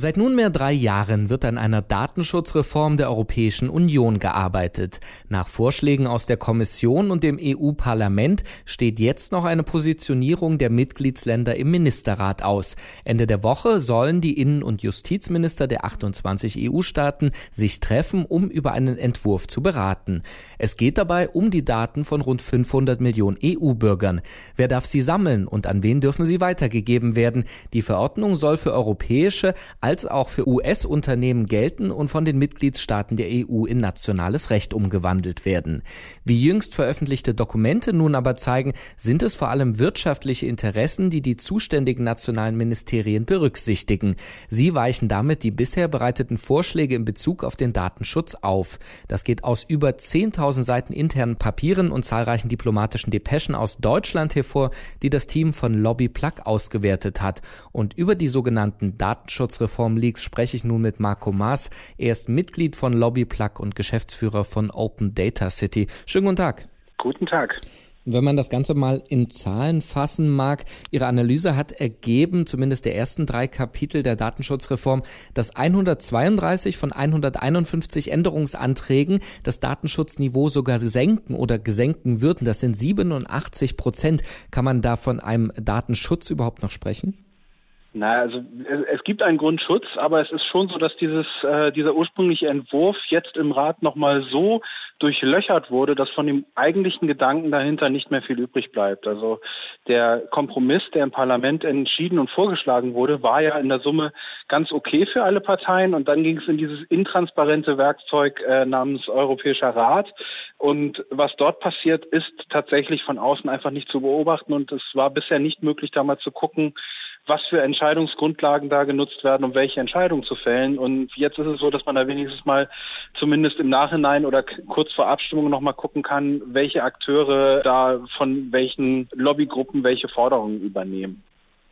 Seit 0.00 0.16
nunmehr 0.16 0.50
drei 0.50 0.70
Jahren 0.70 1.28
wird 1.28 1.44
an 1.44 1.58
einer 1.58 1.82
Datenschutzreform 1.82 2.98
der 2.98 3.10
Europäischen 3.10 3.68
Union 3.68 4.20
gearbeitet. 4.20 5.00
Nach 5.28 5.48
Vorschlägen 5.48 6.06
aus 6.06 6.26
der 6.26 6.36
Kommission 6.36 7.10
und 7.10 7.24
dem 7.24 7.36
EU-Parlament 7.42 8.44
steht 8.64 9.00
jetzt 9.00 9.32
noch 9.32 9.44
eine 9.44 9.64
Positionierung 9.64 10.56
der 10.58 10.70
Mitgliedsländer 10.70 11.56
im 11.56 11.72
Ministerrat 11.72 12.44
aus. 12.44 12.76
Ende 13.02 13.26
der 13.26 13.42
Woche 13.42 13.80
sollen 13.80 14.20
die 14.20 14.40
Innen- 14.40 14.62
und 14.62 14.84
Justizminister 14.84 15.66
der 15.66 15.84
28 15.84 16.70
EU-Staaten 16.70 17.32
sich 17.50 17.80
treffen, 17.80 18.24
um 18.24 18.48
über 18.48 18.70
einen 18.70 18.98
Entwurf 18.98 19.48
zu 19.48 19.64
beraten. 19.64 20.22
Es 20.58 20.76
geht 20.76 20.96
dabei 20.98 21.28
um 21.28 21.50
die 21.50 21.64
Daten 21.64 22.04
von 22.04 22.20
rund 22.20 22.40
500 22.40 23.00
Millionen 23.00 23.38
EU-Bürgern. 23.44 24.20
Wer 24.54 24.68
darf 24.68 24.86
sie 24.86 25.02
sammeln 25.02 25.48
und 25.48 25.66
an 25.66 25.82
wen 25.82 26.00
dürfen 26.00 26.24
sie 26.24 26.40
weitergegeben 26.40 27.16
werden? 27.16 27.46
Die 27.72 27.82
Verordnung 27.82 28.36
soll 28.36 28.58
für 28.58 28.72
europäische 28.72 29.54
als 29.88 30.04
auch 30.04 30.28
für 30.28 30.46
US-Unternehmen 30.46 31.46
gelten 31.46 31.90
und 31.90 32.08
von 32.08 32.26
den 32.26 32.36
Mitgliedstaaten 32.36 33.16
der 33.16 33.28
EU 33.30 33.64
in 33.64 33.78
nationales 33.78 34.50
Recht 34.50 34.74
umgewandelt 34.74 35.46
werden. 35.46 35.82
Wie 36.26 36.42
jüngst 36.42 36.74
veröffentlichte 36.74 37.32
Dokumente 37.32 37.94
nun 37.94 38.14
aber 38.14 38.36
zeigen, 38.36 38.74
sind 38.98 39.22
es 39.22 39.34
vor 39.34 39.48
allem 39.48 39.78
wirtschaftliche 39.78 40.44
Interessen, 40.44 41.08
die 41.08 41.22
die 41.22 41.38
zuständigen 41.38 42.04
nationalen 42.04 42.58
Ministerien 42.58 43.24
berücksichtigen. 43.24 44.16
Sie 44.50 44.74
weichen 44.74 45.08
damit 45.08 45.42
die 45.42 45.50
bisher 45.50 45.88
bereiteten 45.88 46.36
Vorschläge 46.36 46.94
in 46.94 47.06
Bezug 47.06 47.42
auf 47.42 47.56
den 47.56 47.72
Datenschutz 47.72 48.34
auf. 48.34 48.78
Das 49.08 49.24
geht 49.24 49.42
aus 49.42 49.64
über 49.66 49.88
10.000 49.88 50.64
Seiten 50.64 50.92
internen 50.92 51.36
Papieren 51.36 51.90
und 51.90 52.04
zahlreichen 52.04 52.50
diplomatischen 52.50 53.10
Depeschen 53.10 53.54
aus 53.54 53.78
Deutschland 53.78 54.34
hervor, 54.34 54.70
die 55.00 55.08
das 55.08 55.26
Team 55.26 55.54
von 55.54 55.72
Lobby 55.72 56.10
Plug 56.10 56.42
ausgewertet 56.44 57.22
hat. 57.22 57.40
Und 57.72 57.94
über 57.94 58.14
die 58.14 58.28
sogenannten 58.28 58.98
Datenschutzreformen 58.98 59.77
Plattform-Leaks 59.78 60.24
spreche 60.24 60.56
ich 60.56 60.64
nun 60.64 60.82
mit 60.82 60.98
Marco 60.98 61.30
Maas. 61.30 61.70
Er 61.98 62.10
ist 62.10 62.28
Mitglied 62.28 62.74
von 62.74 62.92
Lobbyplug 62.92 63.60
und 63.60 63.76
Geschäftsführer 63.76 64.44
von 64.44 64.70
Open 64.70 65.14
Data 65.14 65.50
City. 65.50 65.86
Schönen 66.04 66.24
guten 66.24 66.36
Tag. 66.36 66.68
Guten 66.96 67.26
Tag. 67.26 67.60
Wenn 68.04 68.24
man 68.24 68.36
das 68.36 68.50
Ganze 68.50 68.74
mal 68.74 69.04
in 69.08 69.30
Zahlen 69.30 69.80
fassen 69.80 70.30
mag, 70.30 70.64
Ihre 70.90 71.06
Analyse 71.06 71.54
hat 71.54 71.70
ergeben, 71.72 72.44
zumindest 72.44 72.86
der 72.86 72.96
ersten 72.96 73.24
drei 73.24 73.46
Kapitel 73.46 74.02
der 74.02 74.16
Datenschutzreform, 74.16 75.02
dass 75.34 75.54
132 75.54 76.76
von 76.76 76.90
151 76.90 78.10
Änderungsanträgen 78.10 79.20
das 79.44 79.60
Datenschutzniveau 79.60 80.48
sogar 80.48 80.80
senken 80.80 81.34
oder 81.34 81.60
gesenken 81.60 82.20
würden. 82.20 82.46
Das 82.46 82.58
sind 82.58 82.76
87 82.76 83.76
Prozent. 83.76 84.22
Kann 84.50 84.64
man 84.64 84.82
da 84.82 84.96
von 84.96 85.20
einem 85.20 85.52
Datenschutz 85.54 86.30
überhaupt 86.30 86.62
noch 86.62 86.72
sprechen? 86.72 87.27
Na, 87.94 88.20
also 88.20 88.44
es, 88.92 89.02
gibt 89.02 89.22
einen 89.22 89.38
Grundschutz, 89.38 89.86
aber 89.96 90.20
es 90.20 90.30
ist 90.30 90.44
schon 90.44 90.68
so, 90.68 90.76
dass 90.76 90.94
dieses, 90.98 91.26
äh, 91.42 91.72
dieser 91.72 91.94
ursprüngliche 91.94 92.48
Entwurf 92.48 92.98
jetzt 93.08 93.38
im 93.38 93.50
Rat 93.50 93.82
nochmal 93.82 94.24
so 94.30 94.60
durchlöchert 94.98 95.70
wurde, 95.70 95.94
dass 95.94 96.10
von 96.10 96.26
dem 96.26 96.44
eigentlichen 96.54 97.08
Gedanken 97.08 97.50
dahinter 97.50 97.88
nicht 97.88 98.10
mehr 98.10 98.20
viel 98.20 98.38
übrig 98.38 98.72
bleibt. 98.72 99.06
Also 99.06 99.40
der 99.86 100.24
Kompromiss, 100.30 100.82
der 100.92 101.04
im 101.04 101.12
Parlament 101.12 101.64
entschieden 101.64 102.18
und 102.18 102.30
vorgeschlagen 102.30 102.92
wurde, 102.92 103.22
war 103.22 103.40
ja 103.40 103.56
in 103.58 103.70
der 103.70 103.80
Summe 103.80 104.12
ganz 104.48 104.70
okay 104.70 105.06
für 105.06 105.22
alle 105.22 105.40
Parteien 105.40 105.94
und 105.94 106.08
dann 106.08 106.22
ging 106.22 106.38
es 106.38 106.48
in 106.48 106.58
dieses 106.58 106.82
intransparente 106.90 107.78
Werkzeug 107.78 108.42
äh, 108.46 108.66
namens 108.66 109.08
Europäischer 109.08 109.70
Rat 109.70 110.12
und 110.58 111.06
was 111.10 111.34
dort 111.38 111.60
passiert, 111.60 112.04
ist 112.04 112.32
tatsächlich 112.50 113.02
von 113.04 113.18
außen 113.18 113.48
einfach 113.48 113.70
nicht 113.70 113.88
zu 113.88 114.02
beobachten 114.02 114.52
und 114.52 114.72
es 114.72 114.82
war 114.92 115.08
bisher 115.10 115.38
nicht 115.38 115.62
möglich, 115.62 115.90
da 115.92 116.02
mal 116.02 116.18
zu 116.18 116.32
gucken, 116.32 116.74
was 117.26 117.42
für 117.48 117.62
Entscheidungsgrundlagen 117.62 118.68
da 118.68 118.84
genutzt 118.84 119.22
werden, 119.22 119.44
um 119.44 119.54
welche 119.54 119.80
Entscheidungen 119.80 120.24
zu 120.24 120.34
fällen. 120.34 120.78
Und 120.78 121.10
jetzt 121.16 121.38
ist 121.38 121.46
es 121.46 121.60
so, 121.60 121.70
dass 121.70 121.84
man 121.84 121.94
da 121.94 122.06
wenigstens 122.06 122.44
mal 122.44 122.68
zumindest 123.18 123.58
im 123.58 123.68
Nachhinein 123.68 124.24
oder 124.24 124.42
kurz 124.42 124.92
vor 124.92 125.08
Abstimmung 125.08 125.50
noch 125.50 125.60
mal 125.60 125.72
gucken 125.72 126.02
kann, 126.02 126.40
welche 126.46 126.82
Akteure 126.82 127.62
da 127.62 128.00
von 128.16 128.50
welchen 128.50 129.08
Lobbygruppen 129.14 129.84
welche 129.84 130.08
Forderungen 130.08 130.60
übernehmen. 130.60 131.22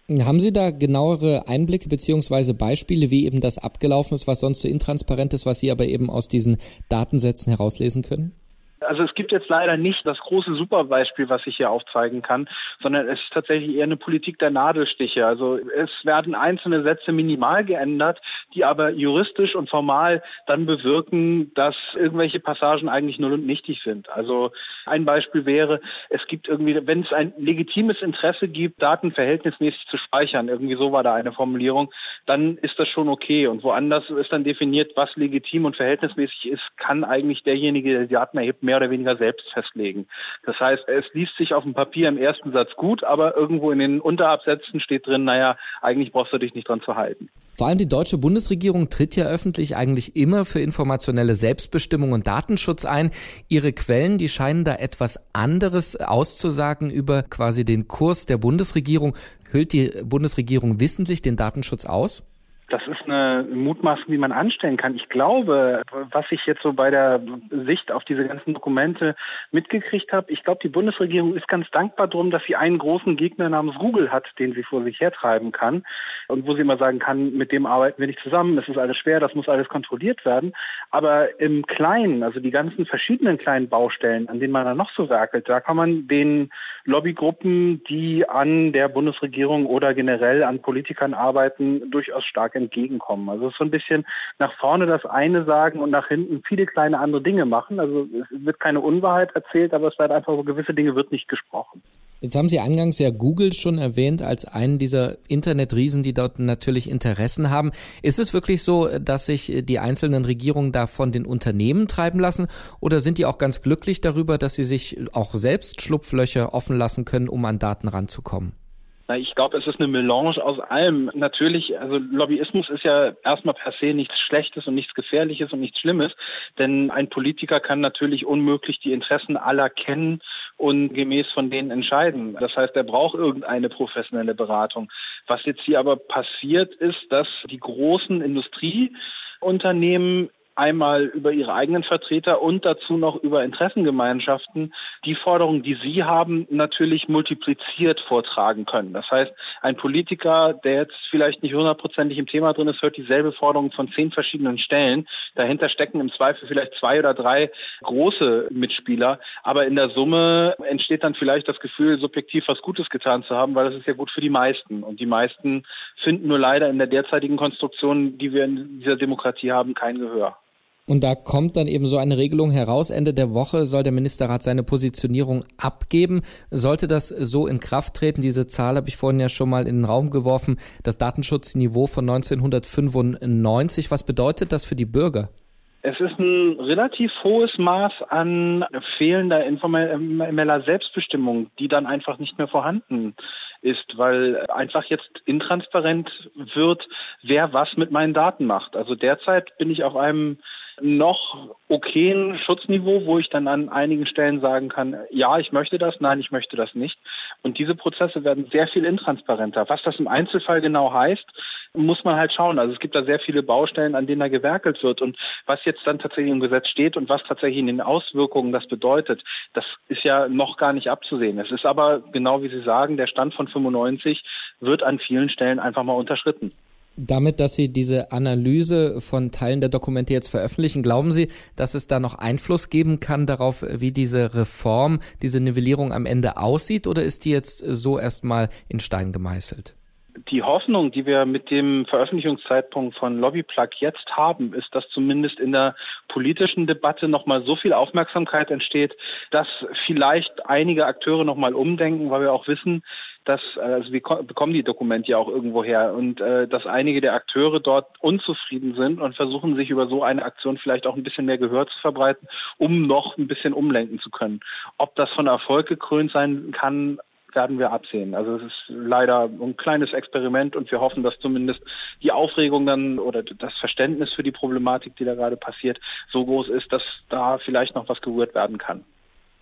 Haben 0.08 0.38
Sie 0.38 0.52
da 0.52 0.70
genauere 0.70 1.48
Einblicke 1.48 1.88
beziehungsweise 1.88 2.54
Beispiele, 2.54 3.10
wie 3.10 3.26
eben 3.26 3.40
das 3.40 3.58
abgelaufen 3.58 4.14
ist, 4.14 4.28
was 4.28 4.38
sonst 4.38 4.62
so 4.62 4.68
intransparent 4.68 5.34
ist, 5.34 5.46
was 5.46 5.58
Sie 5.58 5.70
aber 5.70 5.84
eben 5.86 6.10
aus 6.10 6.28
diesen 6.28 6.58
Datensätzen 6.88 7.50
herauslesen 7.50 8.02
können? 8.02 8.32
Also 8.80 9.04
es 9.04 9.14
gibt 9.14 9.32
jetzt 9.32 9.48
leider 9.48 9.76
nicht 9.76 10.06
das 10.06 10.18
große 10.18 10.54
Superbeispiel, 10.54 11.28
was 11.28 11.46
ich 11.46 11.56
hier 11.56 11.70
aufzeigen 11.70 12.20
kann, 12.20 12.48
sondern 12.82 13.08
es 13.08 13.18
ist 13.20 13.32
tatsächlich 13.32 13.76
eher 13.76 13.84
eine 13.84 13.96
Politik 13.96 14.38
der 14.38 14.50
Nadelstiche. 14.50 15.26
Also 15.26 15.56
es 15.56 15.90
werden 16.04 16.34
einzelne 16.34 16.82
Sätze 16.82 17.12
minimal 17.12 17.64
geändert, 17.64 18.20
die 18.54 18.64
aber 18.64 18.90
juristisch 18.90 19.54
und 19.54 19.70
formal 19.70 20.22
dann 20.46 20.66
bewirken, 20.66 21.54
dass 21.54 21.74
irgendwelche 21.94 22.40
Passagen 22.40 22.88
eigentlich 22.88 23.18
null 23.18 23.32
und 23.32 23.46
nichtig 23.46 23.80
sind. 23.82 24.10
Also 24.10 24.52
ein 24.84 25.04
Beispiel 25.04 25.46
wäre, 25.46 25.80
es 26.10 26.26
gibt 26.26 26.46
irgendwie, 26.46 26.86
wenn 26.86 27.02
es 27.02 27.12
ein 27.12 27.32
legitimes 27.38 28.02
Interesse 28.02 28.48
gibt, 28.48 28.82
Daten 28.82 29.12
verhältnismäßig 29.12 29.86
zu 29.90 29.96
speichern, 29.96 30.48
irgendwie 30.48 30.76
so 30.76 30.92
war 30.92 31.02
da 31.02 31.14
eine 31.14 31.32
Formulierung, 31.32 31.92
dann 32.26 32.58
ist 32.58 32.78
das 32.78 32.88
schon 32.88 33.08
okay. 33.08 33.46
Und 33.46 33.62
woanders 33.62 34.10
ist 34.10 34.32
dann 34.32 34.44
definiert, 34.44 34.92
was 34.96 35.14
legitim 35.16 35.64
und 35.64 35.76
verhältnismäßig 35.76 36.50
ist, 36.50 36.62
kann 36.76 37.04
eigentlich 37.04 37.42
derjenige, 37.42 37.92
der 37.92 38.06
die 38.06 38.14
Daten 38.14 38.38
erhebt, 38.38 38.62
mehr 38.66 38.76
oder 38.76 38.90
weniger 38.90 39.16
selbst 39.16 39.46
festlegen. 39.54 40.06
Das 40.44 40.60
heißt, 40.60 40.86
es 40.88 41.04
liest 41.14 41.36
sich 41.38 41.54
auf 41.54 41.64
dem 41.64 41.72
Papier 41.72 42.08
im 42.08 42.18
ersten 42.18 42.52
Satz 42.52 42.74
gut, 42.76 43.02
aber 43.02 43.36
irgendwo 43.36 43.70
in 43.70 43.78
den 43.78 44.00
Unterabsätzen 44.02 44.80
steht 44.80 45.06
drin, 45.06 45.24
naja, 45.24 45.56
eigentlich 45.80 46.12
brauchst 46.12 46.34
du 46.34 46.38
dich 46.38 46.54
nicht 46.54 46.68
dran 46.68 46.82
zu 46.82 46.96
halten. 46.96 47.30
Vor 47.54 47.68
allem 47.68 47.78
die 47.78 47.88
deutsche 47.88 48.18
Bundesregierung 48.18 48.90
tritt 48.90 49.16
ja 49.16 49.24
öffentlich 49.24 49.76
eigentlich 49.76 50.14
immer 50.14 50.44
für 50.44 50.60
informationelle 50.60 51.34
Selbstbestimmung 51.34 52.12
und 52.12 52.26
Datenschutz 52.26 52.84
ein. 52.84 53.10
Ihre 53.48 53.72
Quellen, 53.72 54.18
die 54.18 54.28
scheinen 54.28 54.64
da 54.64 54.74
etwas 54.74 55.18
anderes 55.32 55.96
auszusagen 55.96 56.90
über 56.90 57.22
quasi 57.22 57.64
den 57.64 57.88
Kurs 57.88 58.26
der 58.26 58.36
Bundesregierung. 58.36 59.16
Hüllt 59.50 59.72
die 59.72 59.90
Bundesregierung 60.04 60.80
wissentlich 60.80 61.22
den 61.22 61.36
Datenschutz 61.36 61.86
aus? 61.86 62.24
Das 62.68 62.82
ist 62.88 63.02
eine 63.04 63.46
Mutmaßung, 63.48 64.06
die 64.08 64.18
man 64.18 64.32
anstellen 64.32 64.76
kann. 64.76 64.96
Ich 64.96 65.08
glaube, 65.08 65.82
was 66.10 66.26
ich 66.30 66.46
jetzt 66.46 66.62
so 66.62 66.72
bei 66.72 66.90
der 66.90 67.20
Sicht 67.50 67.92
auf 67.92 68.04
diese 68.04 68.26
ganzen 68.26 68.54
Dokumente 68.54 69.14
mitgekriegt 69.52 70.12
habe, 70.12 70.32
ich 70.32 70.42
glaube, 70.42 70.58
die 70.60 70.68
Bundesregierung 70.68 71.36
ist 71.36 71.46
ganz 71.46 71.70
dankbar 71.70 72.08
darum, 72.08 72.32
dass 72.32 72.42
sie 72.44 72.56
einen 72.56 72.78
großen 72.78 73.16
Gegner 73.16 73.48
namens 73.48 73.76
Google 73.76 74.10
hat, 74.10 74.26
den 74.40 74.52
sie 74.52 74.64
vor 74.64 74.82
sich 74.82 74.98
hertreiben 74.98 75.52
kann 75.52 75.84
und 76.26 76.44
wo 76.44 76.54
sie 76.54 76.62
immer 76.62 76.76
sagen 76.76 76.98
kann, 76.98 77.34
mit 77.34 77.52
dem 77.52 77.66
arbeiten 77.66 78.00
wir 78.00 78.08
nicht 78.08 78.18
zusammen, 78.18 78.58
es 78.58 78.68
ist 78.68 78.78
alles 78.78 78.96
schwer, 78.96 79.20
das 79.20 79.36
muss 79.36 79.48
alles 79.48 79.68
kontrolliert 79.68 80.24
werden. 80.24 80.52
Aber 80.90 81.38
im 81.40 81.66
Kleinen, 81.66 82.24
also 82.24 82.40
die 82.40 82.50
ganzen 82.50 82.84
verschiedenen 82.84 83.38
kleinen 83.38 83.68
Baustellen, 83.68 84.28
an 84.28 84.40
denen 84.40 84.52
man 84.52 84.64
dann 84.64 84.76
noch 84.76 84.90
so 84.90 85.08
werkelt, 85.08 85.48
da 85.48 85.60
kann 85.60 85.76
man 85.76 86.08
den 86.08 86.50
Lobbygruppen, 86.84 87.84
die 87.84 88.28
an 88.28 88.72
der 88.72 88.88
Bundesregierung 88.88 89.66
oder 89.66 89.94
generell 89.94 90.42
an 90.42 90.62
Politikern 90.62 91.14
arbeiten, 91.14 91.92
durchaus 91.92 92.24
stark 92.24 92.55
entgegenkommen. 92.56 93.28
Also 93.28 93.50
so 93.50 93.64
ein 93.64 93.70
bisschen 93.70 94.04
nach 94.38 94.52
vorne 94.58 94.86
das 94.86 95.04
eine 95.04 95.44
sagen 95.44 95.80
und 95.80 95.90
nach 95.90 96.08
hinten 96.08 96.42
viele 96.46 96.66
kleine 96.66 96.98
andere 96.98 97.22
Dinge 97.22 97.44
machen. 97.44 97.78
Also 97.78 98.08
es 98.20 98.44
wird 98.44 98.58
keine 98.60 98.80
Unwahrheit 98.80 99.30
erzählt, 99.34 99.74
aber 99.74 99.88
es 99.88 99.98
wird 99.98 100.10
einfach 100.10 100.34
so 100.34 100.42
gewisse 100.42 100.74
Dinge 100.74 100.94
wird 100.94 101.12
nicht 101.12 101.28
gesprochen. 101.28 101.82
Jetzt 102.20 102.34
haben 102.34 102.48
Sie 102.48 102.60
eingangs 102.60 102.98
ja 102.98 103.10
Google 103.10 103.52
schon 103.52 103.76
erwähnt 103.76 104.22
als 104.22 104.46
einen 104.46 104.78
dieser 104.78 105.18
Internetriesen, 105.28 106.02
die 106.02 106.14
dort 106.14 106.38
natürlich 106.38 106.88
Interessen 106.88 107.50
haben. 107.50 107.72
Ist 108.00 108.18
es 108.18 108.32
wirklich 108.32 108.62
so, 108.62 108.98
dass 108.98 109.26
sich 109.26 109.52
die 109.64 109.78
einzelnen 109.78 110.24
Regierungen 110.24 110.72
da 110.72 110.86
von 110.86 111.12
den 111.12 111.26
Unternehmen 111.26 111.88
treiben 111.88 112.18
lassen 112.18 112.46
oder 112.80 113.00
sind 113.00 113.18
die 113.18 113.26
auch 113.26 113.36
ganz 113.36 113.60
glücklich 113.60 114.00
darüber, 114.00 114.38
dass 114.38 114.54
sie 114.54 114.64
sich 114.64 114.98
auch 115.12 115.34
selbst 115.34 115.82
Schlupflöcher 115.82 116.54
offen 116.54 116.78
lassen 116.78 117.04
können, 117.04 117.28
um 117.28 117.44
an 117.44 117.58
Daten 117.58 117.88
ranzukommen? 117.88 118.54
Na, 119.08 119.16
ich 119.16 119.36
glaube, 119.36 119.56
es 119.56 119.68
ist 119.68 119.78
eine 119.78 119.86
Melange 119.86 120.42
aus 120.42 120.58
allem. 120.58 121.12
Natürlich, 121.14 121.78
also 121.78 121.98
Lobbyismus 121.98 122.68
ist 122.70 122.82
ja 122.82 123.12
erstmal 123.22 123.54
per 123.54 123.72
se 123.80 123.94
nichts 123.94 124.18
Schlechtes 124.18 124.66
und 124.66 124.74
nichts 124.74 124.94
Gefährliches 124.94 125.52
und 125.52 125.60
nichts 125.60 125.78
Schlimmes, 125.78 126.12
denn 126.58 126.90
ein 126.90 127.08
Politiker 127.08 127.60
kann 127.60 127.78
natürlich 127.80 128.26
unmöglich 128.26 128.80
die 128.80 128.92
Interessen 128.92 129.36
aller 129.36 129.70
kennen 129.70 130.22
und 130.56 130.92
gemäß 130.92 131.28
von 131.32 131.50
denen 131.50 131.70
entscheiden. 131.70 132.36
Das 132.40 132.56
heißt, 132.56 132.74
er 132.74 132.82
braucht 132.82 133.14
irgendeine 133.14 133.68
professionelle 133.68 134.34
Beratung. 134.34 134.90
Was 135.28 135.44
jetzt 135.44 135.62
hier 135.62 135.78
aber 135.78 135.94
passiert 135.94 136.74
ist, 136.74 137.06
dass 137.10 137.28
die 137.48 137.60
großen 137.60 138.22
Industrieunternehmen 138.22 140.30
einmal 140.56 141.04
über 141.04 141.32
ihre 141.32 141.54
eigenen 141.54 141.84
Vertreter 141.84 142.42
und 142.42 142.64
dazu 142.64 142.96
noch 142.96 143.16
über 143.22 143.44
Interessengemeinschaften 143.44 144.74
die 145.04 145.14
Forderungen, 145.14 145.62
die 145.62 145.74
sie 145.74 146.04
haben, 146.04 146.46
natürlich 146.50 147.08
multipliziert 147.08 148.00
vortragen 148.00 148.64
können. 148.64 148.92
Das 148.92 149.10
heißt, 149.10 149.32
ein 149.60 149.76
Politiker, 149.76 150.54
der 150.54 150.74
jetzt 150.74 150.96
vielleicht 151.10 151.42
nicht 151.42 151.54
hundertprozentig 151.54 152.18
im 152.18 152.26
Thema 152.26 152.52
drin 152.52 152.68
ist, 152.68 152.82
hört 152.82 152.96
dieselbe 152.96 153.32
Forderung 153.32 153.70
von 153.72 153.92
zehn 153.92 154.10
verschiedenen 154.10 154.58
Stellen. 154.58 155.06
Dahinter 155.34 155.68
stecken 155.68 156.00
im 156.00 156.10
Zweifel 156.10 156.48
vielleicht 156.48 156.74
zwei 156.74 156.98
oder 156.98 157.14
drei 157.14 157.50
große 157.82 158.48
Mitspieler, 158.50 159.20
aber 159.42 159.66
in 159.66 159.76
der 159.76 159.90
Summe 159.90 160.56
entsteht 160.68 161.04
dann 161.04 161.14
vielleicht 161.14 161.48
das 161.48 161.60
Gefühl, 161.60 161.98
subjektiv 161.98 162.44
was 162.48 162.62
Gutes 162.62 162.88
getan 162.88 163.22
zu 163.24 163.36
haben, 163.36 163.54
weil 163.54 163.66
das 163.66 163.78
ist 163.78 163.86
ja 163.86 163.92
gut 163.92 164.10
für 164.10 164.20
die 164.20 164.30
meisten. 164.30 164.82
Und 164.82 165.00
die 165.00 165.06
meisten 165.06 165.64
finden 166.02 166.28
nur 166.28 166.38
leider 166.38 166.68
in 166.68 166.78
der 166.78 166.86
derzeitigen 166.86 167.36
Konstruktion, 167.36 168.18
die 168.18 168.32
wir 168.32 168.44
in 168.44 168.80
dieser 168.80 168.96
Demokratie 168.96 169.52
haben, 169.52 169.74
kein 169.74 169.98
Gehör. 169.98 170.38
Und 170.88 171.02
da 171.02 171.16
kommt 171.16 171.56
dann 171.56 171.66
eben 171.66 171.86
so 171.86 171.98
eine 171.98 172.16
Regelung 172.16 172.52
heraus. 172.52 172.90
Ende 172.90 173.12
der 173.12 173.34
Woche 173.34 173.66
soll 173.66 173.82
der 173.82 173.92
Ministerrat 173.92 174.44
seine 174.44 174.62
Positionierung 174.62 175.44
abgeben. 175.58 176.22
Sollte 176.48 176.86
das 176.86 177.08
so 177.08 177.48
in 177.48 177.58
Kraft 177.58 177.94
treten, 177.94 178.22
diese 178.22 178.46
Zahl 178.46 178.76
habe 178.76 178.88
ich 178.88 178.96
vorhin 178.96 179.18
ja 179.18 179.28
schon 179.28 179.50
mal 179.50 179.66
in 179.66 179.78
den 179.78 179.84
Raum 179.84 180.10
geworfen, 180.10 180.58
das 180.84 180.96
Datenschutzniveau 180.96 181.86
von 181.88 182.08
1995, 182.08 183.90
was 183.90 184.04
bedeutet 184.04 184.52
das 184.52 184.64
für 184.64 184.76
die 184.76 184.84
Bürger? 184.84 185.28
Es 185.82 186.00
ist 186.00 186.18
ein 186.18 186.58
relativ 186.58 187.12
hohes 187.22 187.58
Maß 187.58 187.92
an 188.08 188.64
fehlender 188.98 189.44
informeller 189.44 190.62
Selbstbestimmung, 190.62 191.50
die 191.58 191.68
dann 191.68 191.86
einfach 191.86 192.18
nicht 192.18 192.38
mehr 192.38 192.48
vorhanden 192.48 193.14
ist, 193.60 193.96
weil 193.96 194.46
einfach 194.50 194.84
jetzt 194.84 195.10
intransparent 195.24 196.10
wird, 196.54 196.88
wer 197.22 197.52
was 197.52 197.76
mit 197.76 197.90
meinen 197.90 198.14
Daten 198.14 198.46
macht. 198.46 198.76
Also 198.76 198.94
derzeit 198.94 199.56
bin 199.58 199.70
ich 199.70 199.84
auf 199.84 199.96
einem 199.96 200.38
noch 200.80 201.54
okayen 201.68 202.38
Schutzniveau, 202.38 203.06
wo 203.06 203.18
ich 203.18 203.30
dann 203.30 203.48
an 203.48 203.68
einigen 203.68 204.06
Stellen 204.06 204.40
sagen 204.40 204.68
kann, 204.68 204.96
ja, 205.10 205.38
ich 205.38 205.52
möchte 205.52 205.78
das, 205.78 206.00
nein, 206.00 206.20
ich 206.20 206.30
möchte 206.30 206.56
das 206.56 206.74
nicht. 206.74 206.98
Und 207.42 207.58
diese 207.58 207.74
Prozesse 207.74 208.24
werden 208.24 208.48
sehr 208.52 208.68
viel 208.68 208.84
intransparenter. 208.84 209.68
Was 209.68 209.82
das 209.82 209.98
im 209.98 210.08
Einzelfall 210.08 210.60
genau 210.60 210.92
heißt, 210.92 211.24
muss 211.74 212.04
man 212.04 212.16
halt 212.16 212.32
schauen. 212.32 212.58
Also 212.58 212.72
es 212.72 212.78
gibt 212.78 212.94
da 212.94 213.04
sehr 213.04 213.20
viele 213.20 213.42
Baustellen, 213.42 213.94
an 213.94 214.06
denen 214.06 214.20
da 214.20 214.28
gewerkelt 214.28 214.82
wird. 214.82 215.02
Und 215.02 215.16
was 215.46 215.64
jetzt 215.64 215.80
dann 215.84 215.98
tatsächlich 215.98 216.32
im 216.32 216.40
Gesetz 216.40 216.68
steht 216.68 216.96
und 216.96 217.08
was 217.08 217.22
tatsächlich 217.24 217.58
in 217.58 217.66
den 217.66 217.80
Auswirkungen 217.80 218.52
das 218.52 218.66
bedeutet, 218.66 219.22
das 219.52 219.64
ist 219.88 220.04
ja 220.04 220.28
noch 220.28 220.56
gar 220.56 220.72
nicht 220.72 220.88
abzusehen. 220.88 221.38
Es 221.38 221.50
ist 221.50 221.66
aber, 221.66 222.00
genau 222.12 222.42
wie 222.42 222.48
Sie 222.48 222.62
sagen, 222.62 222.96
der 222.96 223.06
Stand 223.06 223.34
von 223.34 223.48
95 223.48 224.24
wird 224.60 224.82
an 224.82 224.98
vielen 224.98 225.28
Stellen 225.28 225.58
einfach 225.58 225.82
mal 225.82 225.94
unterschritten. 225.94 226.50
Damit, 226.96 227.40
dass 227.40 227.54
Sie 227.54 227.70
diese 227.70 228.10
Analyse 228.10 229.02
von 229.02 229.30
Teilen 229.30 229.60
der 229.60 229.68
Dokumente 229.68 230.14
jetzt 230.14 230.28
veröffentlichen, 230.28 230.82
glauben 230.82 231.12
Sie, 231.12 231.28
dass 231.54 231.74
es 231.74 231.86
da 231.86 232.00
noch 232.00 232.14
Einfluss 232.14 232.70
geben 232.70 233.00
kann 233.00 233.26
darauf, 233.26 233.62
wie 233.68 233.92
diese 233.92 234.34
Reform, 234.34 235.00
diese 235.20 235.40
Nivellierung 235.40 235.92
am 235.92 236.06
Ende 236.06 236.38
aussieht, 236.38 236.86
oder 236.86 237.02
ist 237.02 237.26
die 237.26 237.30
jetzt 237.30 237.58
so 237.58 237.98
erstmal 237.98 238.48
in 238.68 238.80
Stein 238.80 239.12
gemeißelt? 239.12 239.76
Die 240.30 240.42
Hoffnung, 240.42 240.90
die 240.90 241.04
wir 241.04 241.26
mit 241.26 241.50
dem 241.50 241.84
Veröffentlichungszeitpunkt 241.84 242.96
von 242.96 243.20
Lobbyplug 243.20 243.74
jetzt 243.80 244.06
haben, 244.16 244.54
ist, 244.54 244.74
dass 244.74 244.88
zumindest 244.88 245.38
in 245.38 245.52
der 245.52 245.76
politischen 246.08 246.66
Debatte 246.66 247.08
nochmal 247.08 247.44
so 247.44 247.56
viel 247.56 247.74
Aufmerksamkeit 247.74 248.50
entsteht, 248.50 248.96
dass 249.30 249.46
vielleicht 249.84 250.46
einige 250.46 250.86
Akteure 250.86 251.24
nochmal 251.24 251.54
umdenken, 251.54 252.10
weil 252.10 252.22
wir 252.22 252.32
auch 252.32 252.48
wissen, 252.48 252.82
dass, 253.26 253.40
also 253.56 253.92
wir 253.92 254.00
bekommen 254.00 254.52
die 254.52 254.62
Dokumente 254.62 255.10
ja 255.10 255.18
auch 255.18 255.28
irgendwo 255.28 255.64
her 255.64 255.94
und 255.94 256.20
äh, 256.20 256.46
dass 256.46 256.64
einige 256.64 257.00
der 257.00 257.14
Akteure 257.14 257.60
dort 257.60 257.86
unzufrieden 258.00 258.74
sind 258.76 259.00
und 259.00 259.16
versuchen 259.16 259.56
sich 259.56 259.68
über 259.68 259.88
so 259.88 260.02
eine 260.02 260.24
Aktion 260.24 260.58
vielleicht 260.58 260.86
auch 260.86 260.96
ein 260.96 261.02
bisschen 261.02 261.26
mehr 261.26 261.36
Gehör 261.36 261.66
zu 261.66 261.78
verbreiten, 261.80 262.28
um 262.56 262.86
noch 262.86 263.18
ein 263.18 263.26
bisschen 263.26 263.52
umlenken 263.52 263.98
zu 263.98 264.10
können. 264.10 264.40
Ob 264.78 264.94
das 264.94 265.10
von 265.10 265.26
Erfolg 265.26 265.66
gekrönt 265.66 266.12
sein 266.12 266.52
kann, 266.56 266.98
werden 267.34 267.58
wir 267.58 267.72
absehen. 267.72 268.14
Also 268.14 268.36
es 268.36 268.44
ist 268.44 268.64
leider 268.68 269.24
ein 269.24 269.56
kleines 269.56 269.92
Experiment 269.92 270.56
und 270.56 270.70
wir 270.70 270.80
hoffen, 270.80 271.02
dass 271.02 271.18
zumindest 271.18 271.60
die 272.02 272.12
Aufregung 272.12 272.64
dann 272.64 272.98
oder 272.98 273.22
das 273.22 273.52
Verständnis 273.58 274.12
für 274.12 274.22
die 274.22 274.32
Problematik, 274.32 274.96
die 274.96 275.04
da 275.04 275.14
gerade 275.14 275.36
passiert, 275.36 275.78
so 276.10 276.24
groß 276.24 276.48
ist, 276.48 276.72
dass 276.72 276.82
da 277.10 277.38
vielleicht 277.38 277.74
noch 277.74 277.88
was 277.88 278.00
gerührt 278.00 278.34
werden 278.34 278.56
kann 278.56 278.84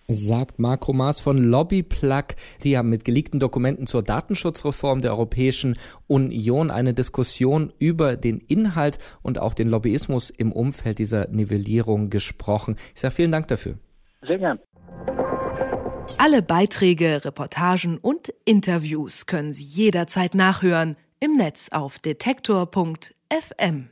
sagt 0.07 0.59
Marco 0.59 0.93
Maas 0.93 1.19
von 1.19 1.37
Lobbyplug. 1.37 2.35
Die 2.63 2.77
haben 2.77 2.89
mit 2.89 3.05
geleakten 3.05 3.39
Dokumenten 3.39 3.87
zur 3.87 4.03
Datenschutzreform 4.03 5.01
der 5.01 5.11
Europäischen 5.11 5.77
Union 6.07 6.71
eine 6.71 6.93
Diskussion 6.93 7.73
über 7.79 8.15
den 8.15 8.39
Inhalt 8.39 8.99
und 9.23 9.39
auch 9.39 9.53
den 9.53 9.69
Lobbyismus 9.69 10.29
im 10.29 10.51
Umfeld 10.51 10.99
dieser 10.99 11.27
Nivellierung 11.29 12.09
gesprochen. 12.09 12.75
Ich 12.93 13.01
sage 13.01 13.15
vielen 13.15 13.31
Dank 13.31 13.47
dafür. 13.47 13.77
Sehr 14.25 14.37
gern. 14.37 14.59
Alle 16.17 16.41
Beiträge, 16.41 17.25
Reportagen 17.25 17.97
und 17.97 18.33
Interviews 18.45 19.25
können 19.25 19.53
Sie 19.53 19.63
jederzeit 19.63 20.33
nachhören 20.33 20.95
im 21.19 21.37
Netz 21.37 21.69
auf 21.71 21.99
detektor.fm. 21.99 23.89